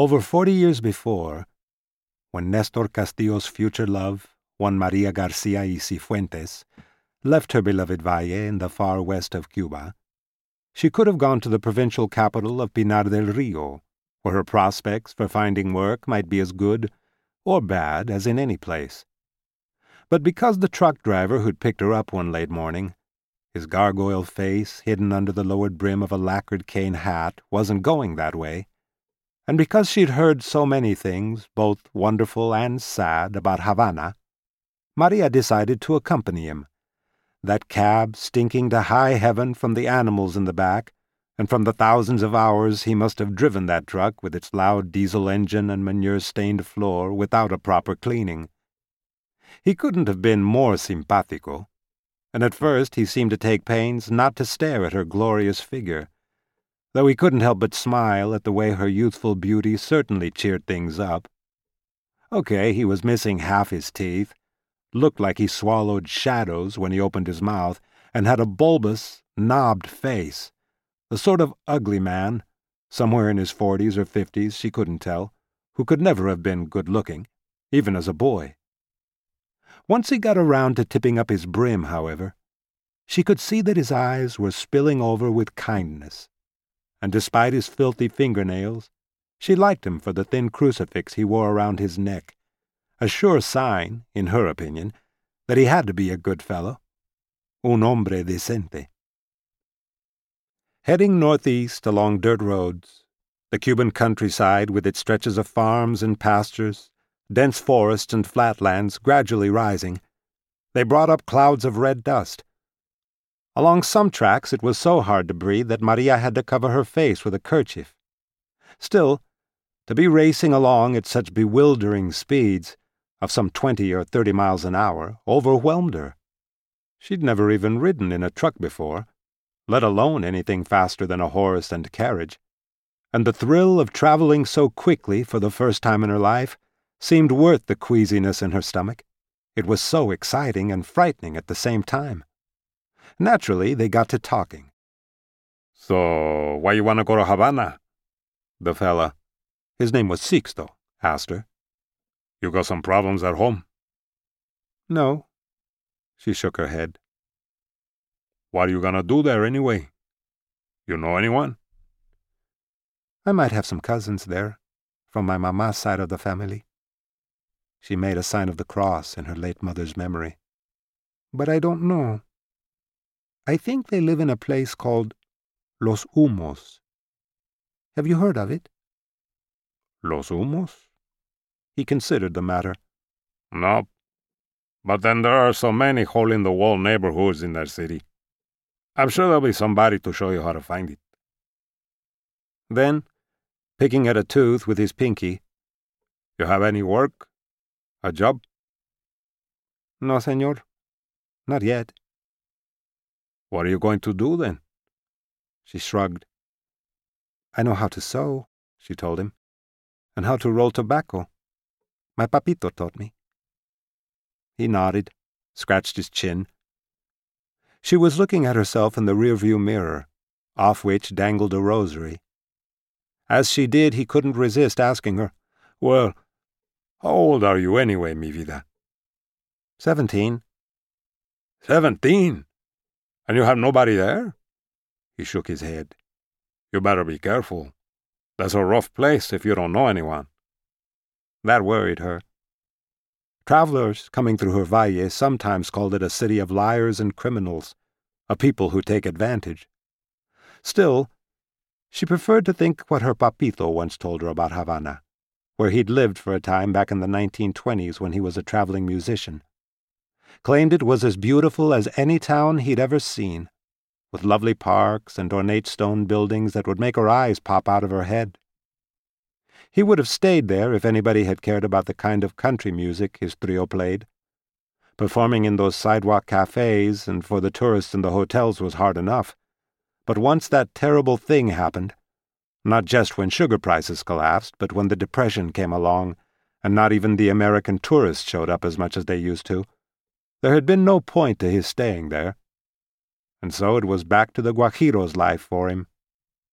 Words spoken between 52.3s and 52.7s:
and at